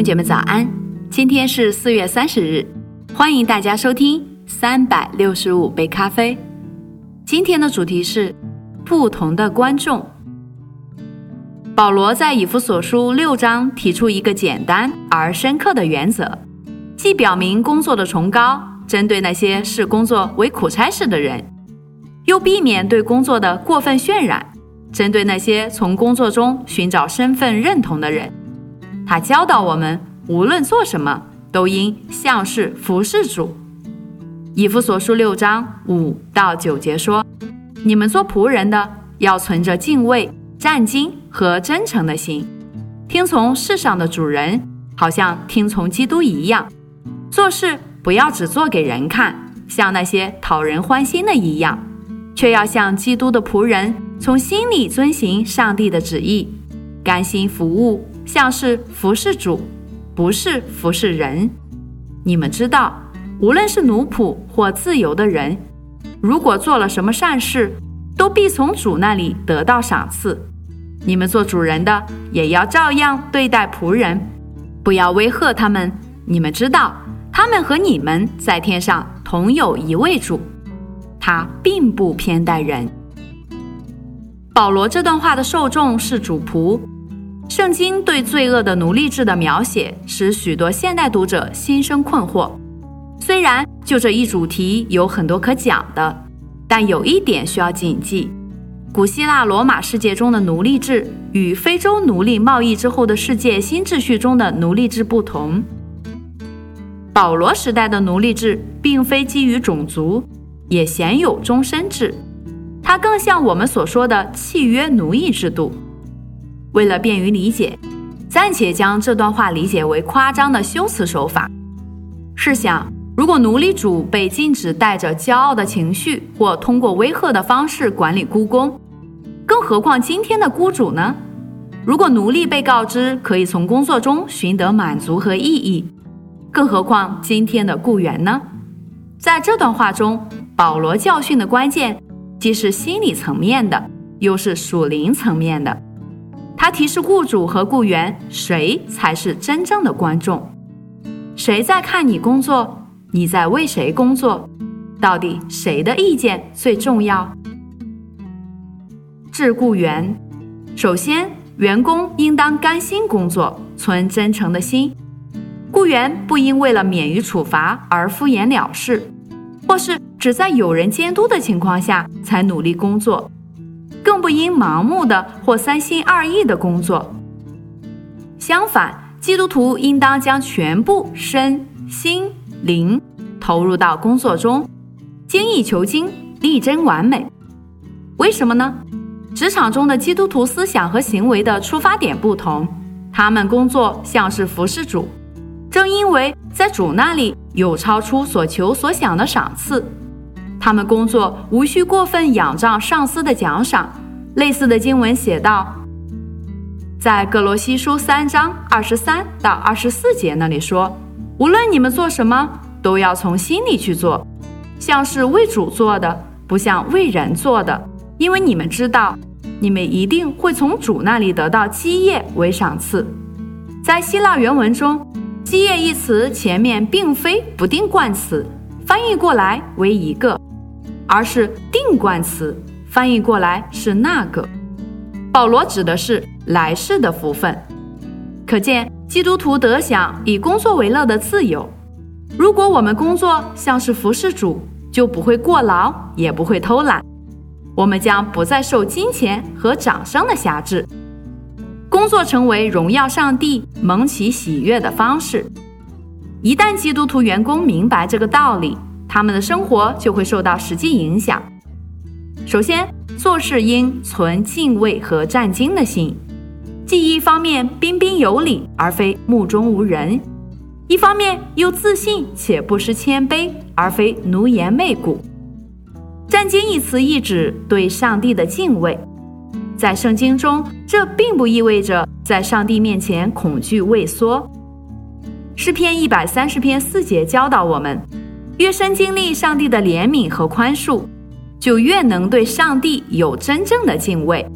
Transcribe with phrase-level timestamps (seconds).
[0.00, 0.66] 兄姐妹早安，
[1.10, 2.66] 今天是四月三十日，
[3.12, 6.34] 欢迎大家收听三百六十五杯咖啡。
[7.26, 8.34] 今天的主题是
[8.82, 10.02] 不同的观众。
[11.76, 16.26] 保罗在以弗所书六章提出一个简单而深刻的原则，
[16.96, 21.44] 既表明工作的崇高，针对那些视工作为苦差事的人，
[22.24, 24.50] 又避免对工作的过分渲染，
[24.90, 28.32] 针对那些从工作中寻找身份认同的人。
[29.10, 33.56] 他教导我们，无论做什么，都应像是服侍主。
[34.54, 37.26] 以弗所书六章五到九节说
[37.82, 38.88] ：“你们做仆人的，
[39.18, 42.46] 要存着敬畏、战兢和真诚的心，
[43.08, 44.62] 听从世上的主人，
[44.96, 46.68] 好像听从基督一样。
[47.32, 49.34] 做事不要只做给人看，
[49.66, 51.76] 像那些讨人欢心的一样，
[52.36, 56.48] 却要像基督的仆人，从心里遵行上帝的旨意，
[57.02, 59.60] 甘心服务。”像是服侍主，
[60.14, 61.48] 不是服侍人。
[62.24, 63.00] 你们知道，
[63.40, 65.56] 无论是奴仆或自由的人，
[66.20, 67.72] 如果做了什么善事，
[68.16, 70.40] 都必从主那里得到赏赐。
[71.04, 74.20] 你们做主人的，也要照样对待仆人，
[74.84, 75.90] 不要威吓他们。
[76.26, 76.94] 你们知道，
[77.32, 80.38] 他们和你们在天上同有一位主，
[81.18, 82.86] 他并不偏待人。
[84.52, 86.78] 保罗这段话的受众是主仆。
[87.50, 92.48] 圣经对罪恶的奴隶制的描写，使许多现代读者心生困惑。
[93.18, 96.24] 虽然就这一主题有很多可讲的，
[96.68, 98.30] 但有一点需要谨记：
[98.92, 105.60] 古希腊罗马世界中的奴隶制与非洲奴隶贸易之后的世界新秩序中的奴隶制不同。
[107.12, 110.22] 保罗时代的奴隶制并非基于种族，
[110.68, 112.14] 也鲜有终身制，
[112.80, 115.72] 它更像我们所说的契约奴役制度。
[116.72, 117.78] 为了便于理解，
[118.28, 121.50] 暂且将这段话理解为夸张的修辞手法。
[122.34, 122.86] 试想，
[123.16, 128.80] 如果奴隶主被禁止带着骄傲的情绪或通过威吓的方式管理雇工，
[129.44, 131.14] 更何况今天的雇主呢？
[131.84, 135.84] 如果奴隶被告知可以从工作中寻得满足和意义，
[136.52, 138.40] 更何况今天的雇员呢？
[139.18, 140.18] 在这段话中，
[140.54, 142.00] 保罗教训的关键
[142.38, 145.76] 既是心理层面的，又是属灵层面的。
[146.62, 150.46] 他提示雇主和雇员，谁才是真正的观众？
[151.34, 152.86] 谁在看你工作？
[153.12, 154.46] 你在为谁工作？
[155.00, 157.26] 到底谁的意见最重要？
[159.32, 160.14] 致雇员，
[160.76, 164.90] 首先，员工应当甘心工作，存真诚的心；
[165.72, 169.10] 雇员不应为了免于处罚而敷衍了事，
[169.66, 173.30] 或是只在有人监督的情况下才努力工作。
[174.10, 177.14] 更不应盲目的或三心二意的工作。
[178.40, 182.24] 相反，基督徒应当将全部身心
[182.62, 183.00] 灵
[183.40, 184.68] 投入到工作中，
[185.28, 186.10] 精益求精，
[186.40, 187.24] 力争完美。
[188.16, 188.74] 为什么呢？
[189.32, 192.66] 职场中的基督徒思想和行为的出发点不同，
[193.12, 195.08] 他们工作像是服侍主，
[195.70, 199.84] 正因为在主那里有超出所求所想的赏赐。
[200.60, 203.90] 他们工作无需过分仰仗上司的奖赏。
[204.36, 205.74] 类似的经文写道，
[207.00, 210.96] 在格罗西书三章二十三到二十四节那里说
[211.36, 212.48] ：“无论你们做什么，
[212.80, 214.24] 都要从心里去做，
[214.78, 217.82] 像是为主做的，不像为人做的，
[218.18, 219.18] 因为你们知道，
[219.58, 223.04] 你们一定会从主那里得到基业为赏赐。”
[223.82, 225.04] 在希腊原文中
[225.42, 228.46] ，“基业”一词前面并非不定冠词，
[228.86, 230.39] 翻译过来为一个。
[231.12, 232.56] 而是定冠词，
[232.88, 234.48] 翻译过来是那个。
[235.32, 237.56] 保罗指的是来世的福分。
[238.46, 241.68] 可见基督徒得享以工作为乐的自由。
[242.38, 244.60] 如果我们工作像是服侍主，
[244.92, 247.04] 就不会过劳，也不会偷懒。
[247.76, 250.86] 我们将不再受金钱和掌声的辖制。
[251.88, 255.44] 工作成为荣耀上帝、蒙其喜悦的方式。
[256.40, 258.78] 一旦基督徒员工明白这个道理，
[259.12, 261.42] 他们的生活就会受到实际影响。
[262.46, 262.86] 首先，
[263.18, 266.14] 做事应存敬畏和战兢的心，
[266.86, 270.20] 既一方面彬彬有礼而非目中无人，
[270.86, 275.20] 一方面又自信且不失谦卑而非奴颜媚骨。
[276.28, 278.96] 战兢一词意指对上帝的敬畏，
[279.76, 284.48] 在圣经中，这并不意味着在上帝面前恐惧畏缩。
[285.56, 288.00] 诗篇一百三十篇四节教导我们。
[288.60, 291.02] 越深经历上帝的怜悯和宽恕，
[291.58, 294.46] 就越能对上帝有真正的敬畏。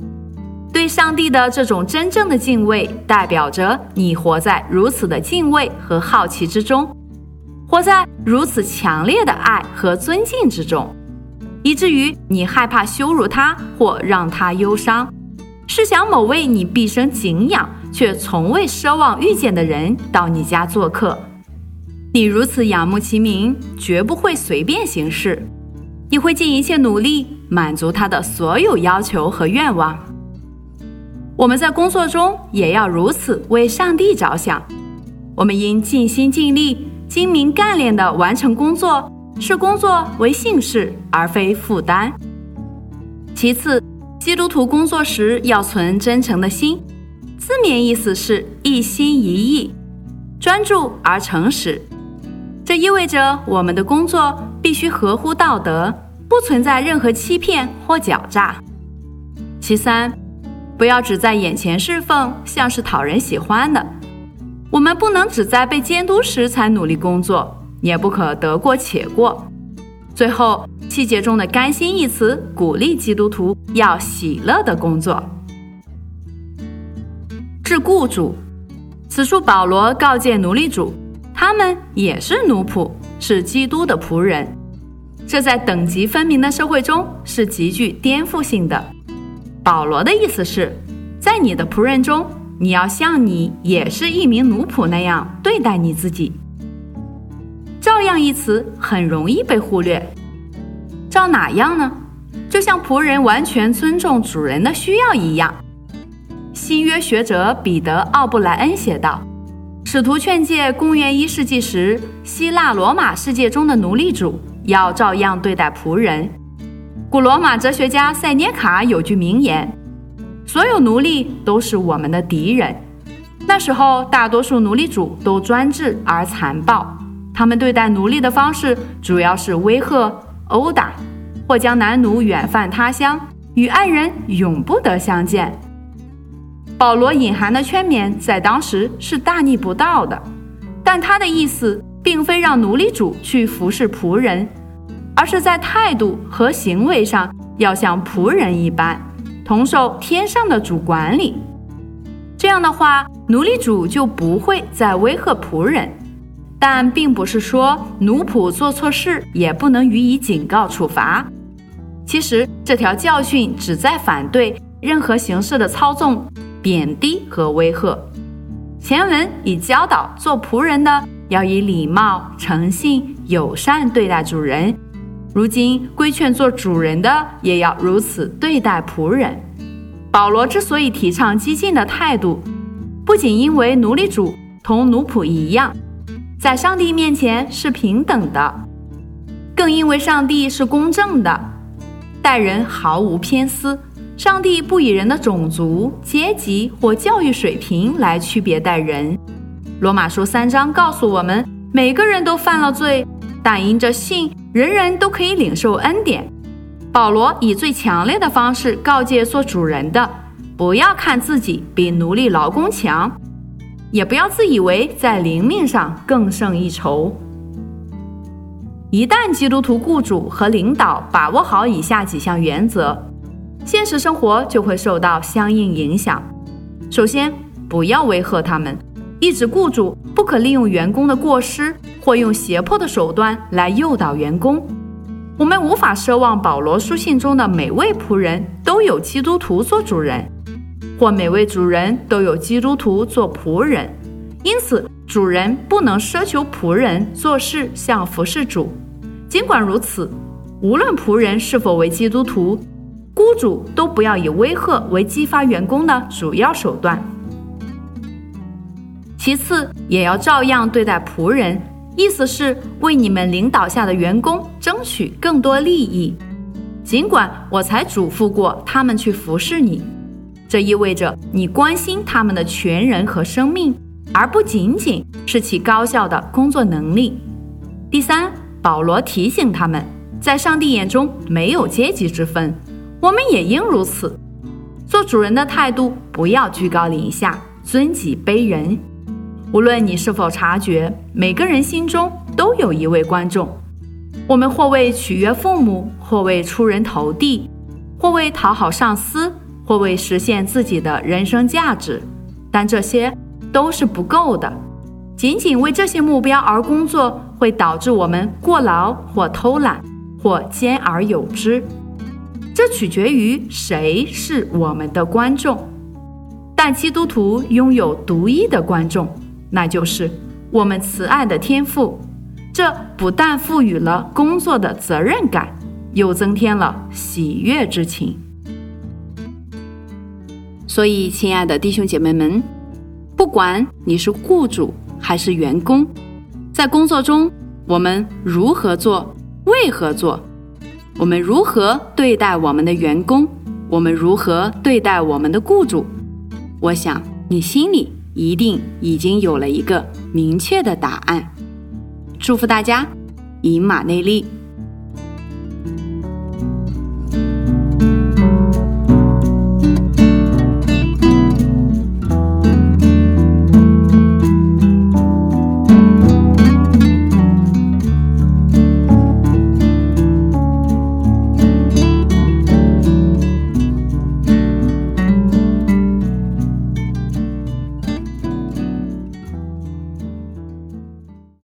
[0.70, 6.94] 对上帝的这种真正的敬畏，代表着你活在如此的敬畏和好奇之中，
[7.66, 10.94] 活在如此强烈的爱和尊敬之中，
[11.62, 15.10] 以至于你害怕羞辱他或让他忧伤。
[15.66, 21.18] 试想某位你毕生敬仰却从未奢望遇见的人到你家做客，
[22.16, 25.44] 你如此仰慕其名，绝不会随便行事，
[26.08, 29.98] 你会尽一切努力满足他的所有要求和愿望。
[31.34, 34.62] 我们在工作中也要如此为上帝着想。
[35.34, 42.12] 我们应尽心尽力、精明干练地完成工作，视工作为幸事而非负担。
[43.34, 43.82] 其次，
[44.20, 46.80] 基督徒工作时要存真诚的心，
[47.38, 49.74] 字面意思是一心一意、
[50.38, 51.82] 专注而诚实。
[52.64, 55.92] 这意味着我们的工作必须合乎道德，
[56.28, 58.56] 不存在任何欺骗或狡诈。
[59.60, 60.12] 其三。
[60.76, 63.86] 不要只在眼前侍奉，像是讨人喜欢的。
[64.72, 69.46] 我们不能只在被监督时才努力工作，也不可得过且过。
[70.16, 75.22] 最后，细节中的“甘心”一词，鼓励基督徒要喜乐的工作。
[77.62, 78.34] 致雇主，
[79.08, 80.92] 此处保罗告诫奴隶主，
[81.34, 84.46] 他们也是奴仆，是基督的仆人。
[85.26, 88.82] 这在等级分明的社会中是极具颠覆性的。
[89.62, 90.74] 保罗的意思是，
[91.18, 92.26] 在你的仆人中，
[92.58, 96.32] 你要像你也是一名奴仆那样对待你自己。
[97.80, 100.06] 照样一词很容易被忽略，
[101.10, 101.90] 照哪样呢？
[102.48, 105.52] 就像仆人完全尊重主人的需要一样。
[106.52, 109.20] 新约学者彼得·奥布莱恩写道
[109.94, 116.28] ：“使徒劝诫公元一世纪时希腊罗马世界中的奴隶主要照样对待仆人。”
[117.08, 119.72] 古罗马哲学家塞涅卡有句名言
[120.44, 122.74] ：“所有奴隶都是我们的敌人。”
[123.46, 126.84] 那时候，大多数奴隶主都专制而残暴，
[127.32, 130.12] 他们对待奴隶的方式主要是威吓、
[130.48, 130.92] 殴打，
[131.46, 133.16] 或将男奴远犯他乡，
[133.54, 135.56] 与爱人永不得相见。
[136.76, 140.20] 保罗隐含的劝勉在当时是大逆不道的，
[140.82, 144.48] 但他的意思并非让奴隶主去服侍仆人。
[145.16, 149.00] 而是在态度和行为上要像仆人一般，
[149.44, 151.36] 同受天上的主管理。
[152.36, 155.88] 这样的话，奴隶主就不会再威吓仆人。
[156.58, 161.24] 但并不是说奴仆做错事也不能予以警告处罚。
[162.04, 166.26] 其实，这条教训旨在反对任何形式的操纵、
[166.64, 167.94] 贬低和威吓。
[168.80, 174.74] 前文已教导做仆人的要以礼貌、诚信、友善对待主人。
[175.34, 179.38] 如今规劝做主人的也要如此对待仆人。
[180.10, 182.42] 保罗之所以提倡激进的态度，
[183.04, 185.70] 不仅因为奴隶主同奴仆一样，
[186.40, 188.54] 在上帝面前是平等的，
[189.54, 191.38] 更因为上帝是公正的，
[192.22, 193.78] 待人毫无偏私。
[194.16, 199.18] 上帝不以人的种族、阶级或教育水平来区别待人。
[199.80, 203.04] 罗马书三章告诉我们，每个人都犯了罪，
[203.42, 204.30] 但因着信。
[204.52, 206.24] 人人都可以领受恩典。
[206.92, 210.08] 保罗以最强烈的方式告诫做主人的：
[210.56, 213.10] 不要看自己比奴隶劳工强，
[213.90, 217.12] 也不要自以为在灵命上更胜一筹。
[218.90, 222.96] 一旦基督徒雇主和领导把握好以下几项原则，
[223.64, 226.22] 现实生活就会受到相应影响。
[226.90, 227.32] 首先，
[227.68, 228.76] 不要威吓他们。
[229.20, 234.66] 一指雇主不可利用员工的过失或用胁迫的手段来诱导员工。
[235.38, 240.30] 我们无法奢望保罗书信中的每位仆人都有基督徒做主人，
[241.00, 243.88] 或每位主人都有基督徒做仆人。
[244.42, 248.70] 因此，主人不能奢求仆人做事像服侍主。
[249.26, 250.10] 尽管如此，
[250.60, 252.60] 无论仆人是否为基督徒，
[253.24, 257.02] 雇主都不要以威吓为激发员工的主要手段。
[259.16, 261.58] 其次，也要照样对待仆人，
[261.96, 266.14] 意思是为你们领导下的员工争取更多利益。
[266.82, 269.82] 尽管我才嘱咐过他们去服侍你，
[270.46, 273.74] 这意味着你关心他们的全人和生命，
[274.12, 277.18] 而不仅仅是其高效的工作能力。
[277.90, 279.82] 第三，保罗提醒他们，
[280.20, 282.54] 在上帝眼中没有阶级之分，
[283.04, 284.18] 我们也应如此。
[284.86, 288.78] 做主人的态度，不要居高临下，尊己卑人。
[289.52, 293.46] 无论你是否察觉，每个人心中都有一位观众。
[294.26, 297.50] 我们或为取悦父母，或为出人头地，
[297.98, 299.30] 或为讨好上司，
[299.66, 302.00] 或为实现自己的人生价值，
[302.50, 303.14] 但这些
[303.52, 304.50] 都是不够的。
[305.14, 309.84] 仅仅为这些目标而工作，会导致我们过劳或偷懒，
[310.22, 311.62] 或兼而有之。
[312.54, 315.68] 这取决于谁是我们的观众。
[316.54, 319.08] 但基督徒拥有独一的观众，
[319.50, 320.08] 那就是
[320.52, 321.98] 我们慈爱的天父。
[322.52, 325.52] 这不但赋予了工作的责任感，
[325.94, 328.16] 又增添了喜悦之情。
[330.68, 332.40] 所以，亲爱的弟兄姐妹们，
[333.16, 335.84] 不管你是雇主还是员工，
[336.52, 337.28] 在工作中，
[337.66, 339.12] 我们如何做？
[339.46, 340.18] 为何做？
[340.96, 343.28] 我们如何对待我们的员工？
[343.68, 345.84] 我们如何对待我们的雇主？
[346.60, 351.28] 我想你心里一定已经有了一个明确的答案。
[352.20, 352.86] 祝福大家，
[353.42, 354.24] 以马内利。